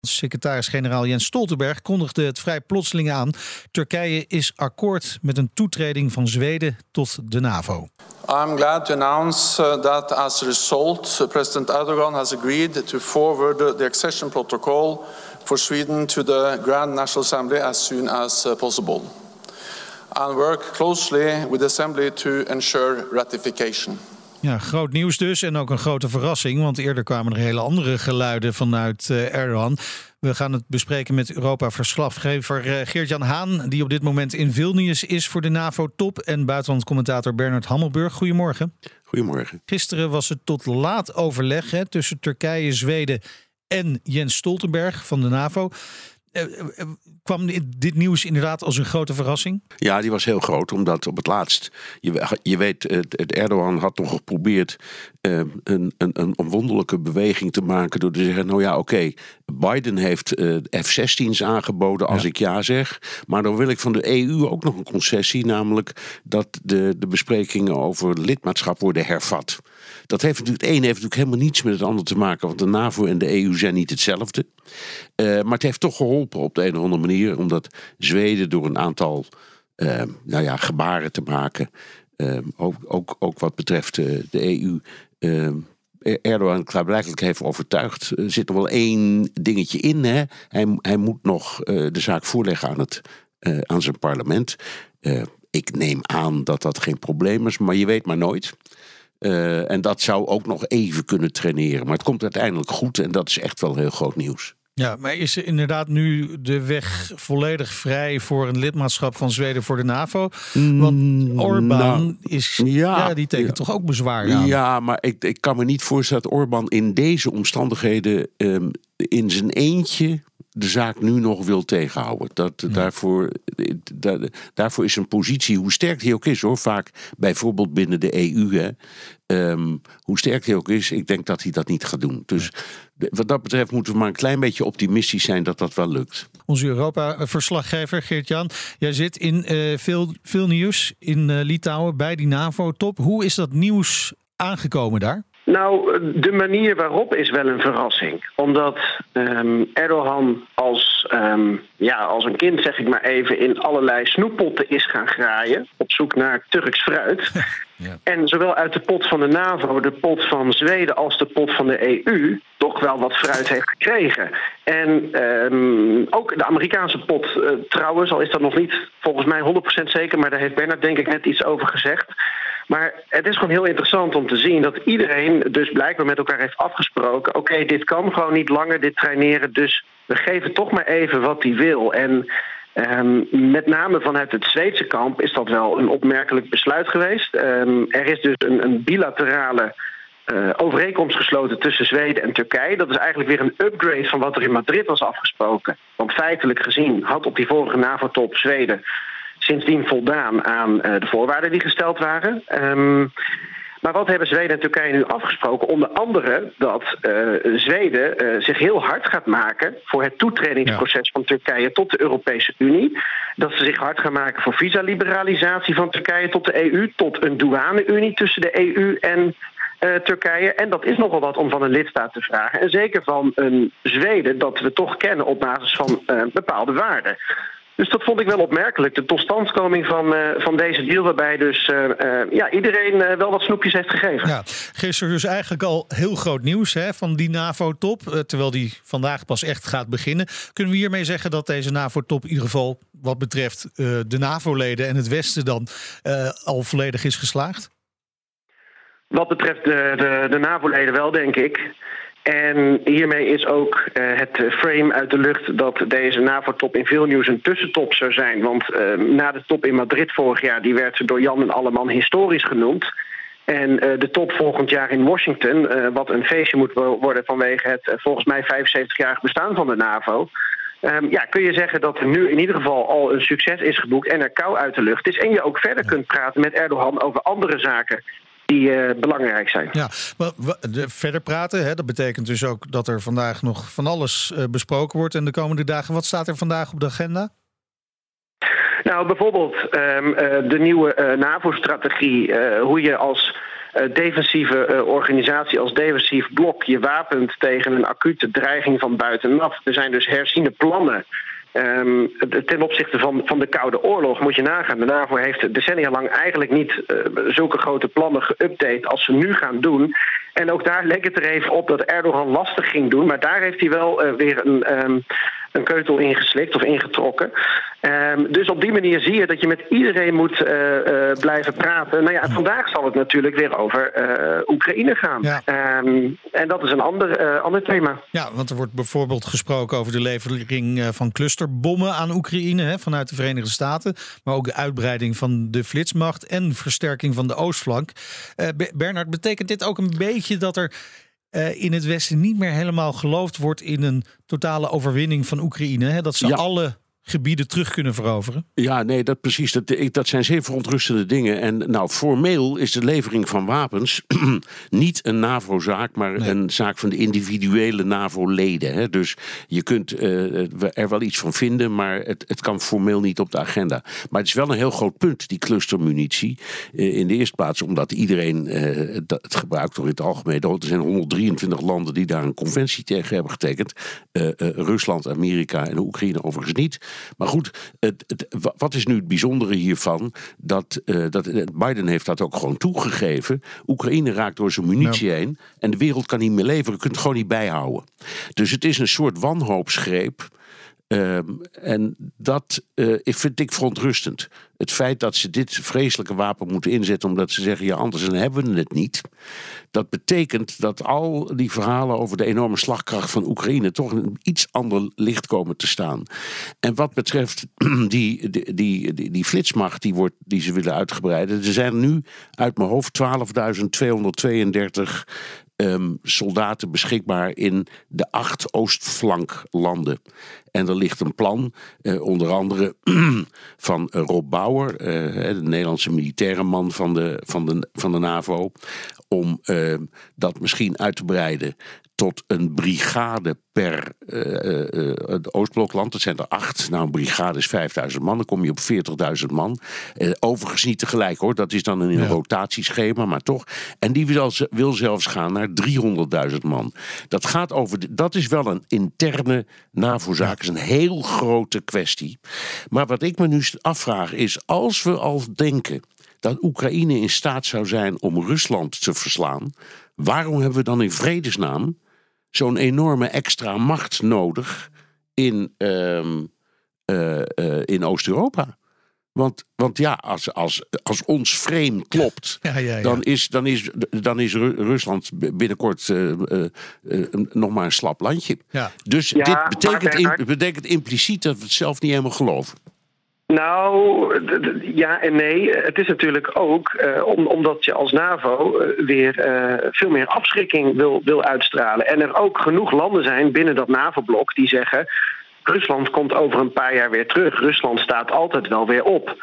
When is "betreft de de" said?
249.28-250.26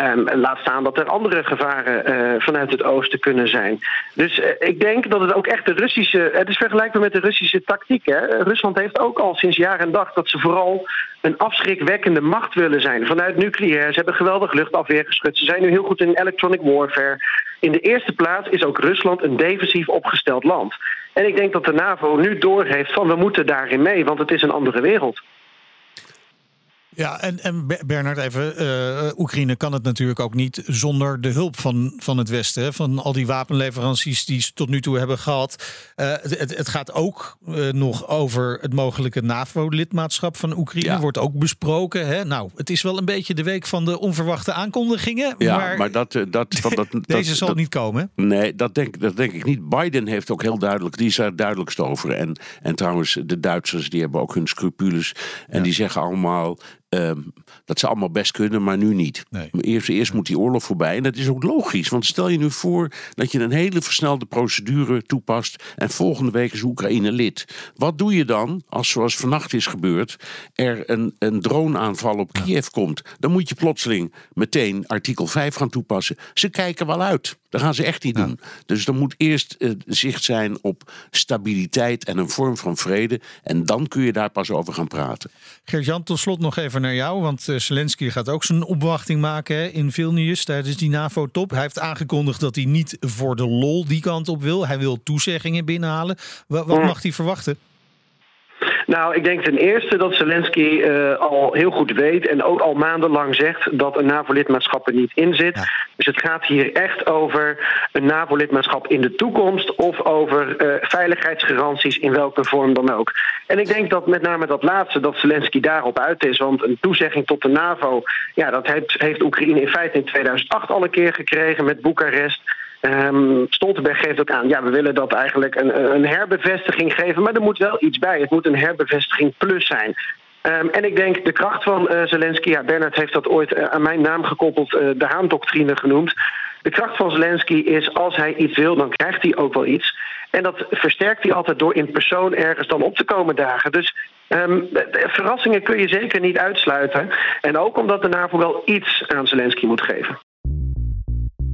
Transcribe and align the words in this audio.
Um, 0.00 0.28
laat 0.40 0.58
staan 0.58 0.84
dat 0.84 0.98
er 0.98 1.06
andere 1.06 1.44
gevaren 1.44 2.10
uh, 2.10 2.40
vanuit 2.42 2.70
het 2.70 2.82
oosten 2.82 3.18
kunnen 3.18 3.48
zijn. 3.48 3.80
Dus 4.14 4.38
uh, 4.38 4.46
ik 4.58 4.80
denk 4.80 5.10
dat 5.10 5.20
het 5.20 5.34
ook 5.34 5.46
echt 5.46 5.66
de 5.66 5.72
Russische. 5.72 6.30
Het 6.32 6.48
is 6.48 6.56
vergelijkbaar 6.56 7.02
met 7.02 7.12
de 7.12 7.20
Russische 7.20 7.62
tactiek. 7.62 8.06
Hè? 8.06 8.42
Rusland 8.42 8.78
heeft 8.78 8.98
ook 8.98 9.18
al 9.18 9.34
sinds 9.34 9.56
jaar 9.56 9.80
en 9.80 9.92
dag 9.92 10.12
dat 10.12 10.28
ze 10.28 10.38
vooral 10.38 10.88
een 11.20 11.38
afschrikwekkende 11.38 12.20
macht 12.20 12.54
willen 12.54 12.80
zijn. 12.80 13.06
Vanuit 13.06 13.36
nucleair. 13.36 13.86
Ze 13.86 13.94
hebben 13.94 14.14
geweldig 14.14 14.52
luchtafweer 14.52 15.04
geschud. 15.04 15.38
Ze 15.38 15.44
zijn 15.44 15.62
nu 15.62 15.68
heel 15.68 15.84
goed 15.84 16.00
in 16.00 16.14
electronic 16.14 16.60
warfare. 16.62 17.18
In 17.60 17.72
de 17.72 17.80
eerste 17.80 18.12
plaats 18.12 18.48
is 18.48 18.64
ook 18.64 18.78
Rusland 18.78 19.22
een 19.22 19.36
defensief 19.36 19.88
opgesteld 19.88 20.44
land. 20.44 20.74
En 21.12 21.26
ik 21.26 21.36
denk 21.36 21.52
dat 21.52 21.64
de 21.64 21.72
NAVO 21.72 22.16
nu 22.16 22.38
doorheeft 22.38 22.92
van 22.92 23.08
we 23.08 23.14
moeten 23.14 23.46
daarin 23.46 23.82
mee, 23.82 24.04
want 24.04 24.18
het 24.18 24.30
is 24.30 24.42
een 24.42 24.50
andere 24.50 24.80
wereld. 24.80 25.20
Ja, 26.94 27.20
en, 27.20 27.40
en 27.42 27.66
Bernard, 27.86 28.18
even. 28.18 28.62
Uh, 28.62 29.18
Oekraïne 29.18 29.56
kan 29.56 29.72
het 29.72 29.82
natuurlijk 29.82 30.20
ook 30.20 30.34
niet 30.34 30.62
zonder 30.66 31.20
de 31.20 31.28
hulp 31.28 31.60
van, 31.60 31.92
van 31.96 32.18
het 32.18 32.28
Westen. 32.28 32.74
Van 32.74 32.98
al 32.98 33.12
die 33.12 33.26
wapenleveranties 33.26 34.24
die 34.24 34.40
ze 34.40 34.52
tot 34.52 34.68
nu 34.68 34.80
toe 34.80 34.98
hebben 34.98 35.18
gehad. 35.18 35.64
Uh, 35.96 36.12
het, 36.20 36.56
het 36.56 36.68
gaat 36.68 36.92
ook 36.92 37.38
uh, 37.48 37.72
nog 37.72 38.08
over 38.08 38.58
het 38.60 38.74
mogelijke 38.74 39.22
NAVO-lidmaatschap 39.22 40.36
van 40.36 40.56
Oekraïne. 40.56 40.88
Ja. 40.88 41.00
Wordt 41.00 41.18
ook 41.18 41.38
besproken. 41.38 42.06
Hè? 42.06 42.24
Nou, 42.24 42.50
het 42.56 42.70
is 42.70 42.82
wel 42.82 42.98
een 42.98 43.04
beetje 43.04 43.34
de 43.34 43.42
week 43.42 43.66
van 43.66 43.84
de 43.84 43.98
onverwachte 43.98 44.52
aankondigingen. 44.52 45.34
Ja, 45.38 45.56
maar, 45.56 45.76
maar 45.76 45.90
dat, 45.90 46.18
dat, 46.30 46.54
van 46.62 46.74
dat, 46.74 46.88
deze 46.90 47.28
dat, 47.28 47.38
zal 47.38 47.48
dat, 47.48 47.56
niet 47.56 47.68
komen. 47.68 48.10
Nee, 48.16 48.54
dat 48.54 48.74
denk, 48.74 49.00
dat 49.00 49.16
denk 49.16 49.32
ik 49.32 49.44
niet. 49.44 49.68
Biden 49.68 50.06
heeft 50.06 50.30
ook 50.30 50.42
heel 50.42 50.58
duidelijk, 50.58 50.96
die 50.96 51.06
is 51.06 51.16
daar 51.16 51.26
het 51.26 51.38
duidelijkst 51.38 51.80
over. 51.80 52.12
En, 52.12 52.38
en 52.62 52.74
trouwens, 52.74 53.18
de 53.24 53.40
Duitsers 53.40 53.90
die 53.90 54.00
hebben 54.00 54.20
ook 54.20 54.34
hun 54.34 54.46
scrupules. 54.46 55.14
En 55.48 55.58
ja. 55.58 55.62
die 55.62 55.72
zeggen 55.72 56.02
allemaal. 56.02 56.58
Um, 56.94 57.32
dat 57.64 57.78
ze 57.78 57.86
allemaal 57.86 58.10
best 58.10 58.32
kunnen, 58.32 58.62
maar 58.62 58.76
nu 58.76 58.94
niet. 58.94 59.24
Nee. 59.30 59.50
Eerst, 59.60 59.88
eerst 59.88 60.12
moet 60.12 60.26
die 60.26 60.38
oorlog 60.38 60.62
voorbij. 60.62 60.96
En 60.96 61.02
dat 61.02 61.16
is 61.16 61.28
ook 61.28 61.42
logisch. 61.42 61.88
Want 61.88 62.06
stel 62.06 62.28
je 62.28 62.38
nu 62.38 62.50
voor 62.50 62.90
dat 63.14 63.32
je 63.32 63.40
een 63.40 63.50
hele 63.50 63.82
versnelde 63.82 64.24
procedure 64.24 65.02
toepast. 65.02 65.64
En 65.76 65.90
volgende 65.90 66.30
week 66.30 66.52
is 66.52 66.62
Oekraïne 66.62 67.12
lid. 67.12 67.44
Wat 67.74 67.98
doe 67.98 68.14
je 68.14 68.24
dan 68.24 68.62
als, 68.68 68.88
zoals 68.88 69.16
vannacht 69.16 69.52
is 69.52 69.66
gebeurd, 69.66 70.16
er 70.54 70.90
een, 70.90 71.16
een 71.18 71.40
droneaanval 71.40 72.18
op 72.18 72.32
Kiev 72.32 72.66
komt? 72.66 73.02
Dan 73.18 73.32
moet 73.32 73.48
je 73.48 73.54
plotseling 73.54 74.14
meteen 74.32 74.86
artikel 74.86 75.26
5 75.26 75.54
gaan 75.54 75.70
toepassen. 75.70 76.16
Ze 76.34 76.48
kijken 76.48 76.86
wel 76.86 77.02
uit. 77.02 77.40
Dat 77.52 77.60
gaan 77.60 77.74
ze 77.74 77.84
echt 77.84 78.02
niet 78.02 78.14
doen. 78.14 78.40
Dus 78.66 78.86
er 78.86 78.94
moet 78.94 79.14
eerst 79.16 79.56
uh, 79.58 79.70
zicht 79.86 80.22
zijn 80.22 80.58
op 80.62 80.92
stabiliteit 81.10 82.04
en 82.04 82.18
een 82.18 82.28
vorm 82.28 82.56
van 82.56 82.76
vrede. 82.76 83.20
En 83.42 83.64
dan 83.64 83.88
kun 83.88 84.02
je 84.02 84.12
daar 84.12 84.30
pas 84.30 84.50
over 84.50 84.74
gaan 84.74 84.88
praten. 84.88 85.30
Gert-Jan, 85.64 86.02
tot 86.02 86.18
slot 86.18 86.40
nog 86.40 86.56
even 86.56 86.80
naar 86.80 86.94
jou. 86.94 87.20
Want 87.20 87.48
uh, 87.48 87.58
Zelensky 87.58 88.10
gaat 88.10 88.28
ook 88.28 88.44
zijn 88.44 88.64
opwachting 88.64 89.20
maken 89.20 89.56
hè, 89.56 89.66
in 89.66 89.92
Vilnius 89.92 90.44
tijdens 90.44 90.76
die 90.76 90.90
NAVO-top. 90.90 91.50
Hij 91.50 91.60
heeft 91.60 91.78
aangekondigd 91.78 92.40
dat 92.40 92.54
hij 92.54 92.64
niet 92.64 92.96
voor 93.00 93.36
de 93.36 93.46
lol 93.46 93.84
die 93.84 94.00
kant 94.00 94.28
op 94.28 94.42
wil. 94.42 94.66
Hij 94.66 94.78
wil 94.78 95.02
toezeggingen 95.02 95.64
binnenhalen. 95.64 96.16
Wat, 96.46 96.66
wat 96.66 96.82
mag 96.82 97.02
hij 97.02 97.12
verwachten? 97.12 97.58
Nou, 98.86 99.14
ik 99.14 99.24
denk 99.24 99.42
ten 99.44 99.56
eerste 99.56 99.96
dat 99.96 100.14
Zelensky 100.14 100.60
uh, 100.60 101.16
al 101.16 101.52
heel 101.52 101.70
goed 101.70 101.92
weet 101.92 102.28
en 102.28 102.42
ook 102.42 102.60
al 102.60 102.74
maandenlang 102.74 103.34
zegt 103.34 103.78
dat 103.78 103.98
een 103.98 104.06
NAVO-lidmaatschap 104.06 104.86
er 104.86 104.94
niet 104.94 105.12
in 105.14 105.34
zit. 105.34 105.54
Ja. 105.54 105.64
Dus 105.96 106.06
het 106.06 106.20
gaat 106.20 106.46
hier 106.46 106.72
echt 106.72 107.06
over 107.06 107.58
een 107.92 108.06
NAVO-lidmaatschap 108.06 108.86
in 108.86 109.00
de 109.00 109.14
toekomst 109.14 109.74
of 109.74 110.00
over 110.00 110.64
uh, 110.64 110.74
veiligheidsgaranties 110.80 111.98
in 111.98 112.12
welke 112.12 112.44
vorm 112.44 112.74
dan 112.74 112.90
ook. 112.90 113.12
En 113.46 113.58
ik 113.58 113.66
denk 113.66 113.90
dat 113.90 114.06
met 114.06 114.22
name 114.22 114.46
dat 114.46 114.62
laatste, 114.62 115.00
dat 115.00 115.16
Zelensky 115.16 115.60
daarop 115.60 115.98
uit 115.98 116.24
is. 116.24 116.38
Want 116.38 116.62
een 116.62 116.78
toezegging 116.80 117.26
tot 117.26 117.42
de 117.42 117.48
NAVO, 117.48 118.02
ja, 118.34 118.50
dat 118.50 118.66
heeft, 118.66 118.94
heeft 118.98 119.22
Oekraïne 119.22 119.60
in 119.60 119.68
feite 119.68 119.98
in 119.98 120.04
2008 120.04 120.70
al 120.70 120.82
een 120.82 120.90
keer 120.90 121.14
gekregen 121.14 121.64
met 121.64 121.80
Boekarest. 121.80 122.40
Um, 122.84 123.46
Stoltenberg 123.48 123.98
geeft 124.00 124.20
ook 124.20 124.30
aan, 124.30 124.48
ja, 124.48 124.62
we 124.62 124.70
willen 124.70 124.94
dat 124.94 125.12
eigenlijk 125.12 125.54
een, 125.54 125.94
een 125.94 126.06
herbevestiging 126.06 126.94
geven, 126.94 127.22
maar 127.22 127.34
er 127.34 127.40
moet 127.40 127.58
wel 127.58 127.76
iets 127.78 127.98
bij. 127.98 128.20
Het 128.20 128.30
moet 128.30 128.46
een 128.46 128.58
herbevestiging 128.58 129.36
plus 129.36 129.66
zijn. 129.66 129.94
Um, 130.42 130.68
en 130.70 130.84
ik 130.84 130.96
denk 130.96 131.24
de 131.24 131.32
kracht 131.32 131.62
van 131.62 131.88
uh, 131.92 132.02
Zelensky, 132.04 132.50
ja, 132.50 132.62
Bernard 132.62 132.96
heeft 132.96 133.12
dat 133.12 133.28
ooit 133.28 133.56
uh, 133.56 133.64
aan 133.64 133.82
mijn 133.82 134.00
naam 134.00 134.24
gekoppeld, 134.24 134.74
uh, 134.74 134.90
de 134.96 135.06
Haan-doctrine 135.06 135.76
genoemd. 135.76 136.14
De 136.62 136.70
kracht 136.70 136.96
van 136.96 137.10
Zelensky 137.10 137.54
is 137.54 137.94
als 137.94 138.16
hij 138.16 138.34
iets 138.34 138.56
wil, 138.56 138.76
dan 138.76 138.90
krijgt 138.90 139.22
hij 139.22 139.36
ook 139.36 139.54
wel 139.54 139.66
iets. 139.66 139.96
En 140.30 140.42
dat 140.42 140.64
versterkt 140.70 141.22
hij 141.22 141.32
altijd 141.32 141.58
door 141.58 141.74
in 141.74 141.90
persoon 141.90 142.34
ergens 142.34 142.68
dan 142.68 142.82
op 142.82 142.96
te 142.96 143.04
komen 143.04 143.36
dagen. 143.36 143.72
Dus 143.72 143.96
um, 144.28 144.68
verrassingen 144.92 145.62
kun 145.62 145.78
je 145.78 145.88
zeker 145.88 146.20
niet 146.20 146.38
uitsluiten. 146.38 147.10
En 147.40 147.58
ook 147.58 147.78
omdat 147.78 148.02
de 148.02 148.08
NAVO 148.08 148.38
wel 148.38 148.62
iets 148.64 149.04
aan 149.08 149.26
Zelensky 149.26 149.66
moet 149.66 149.82
geven. 149.82 150.18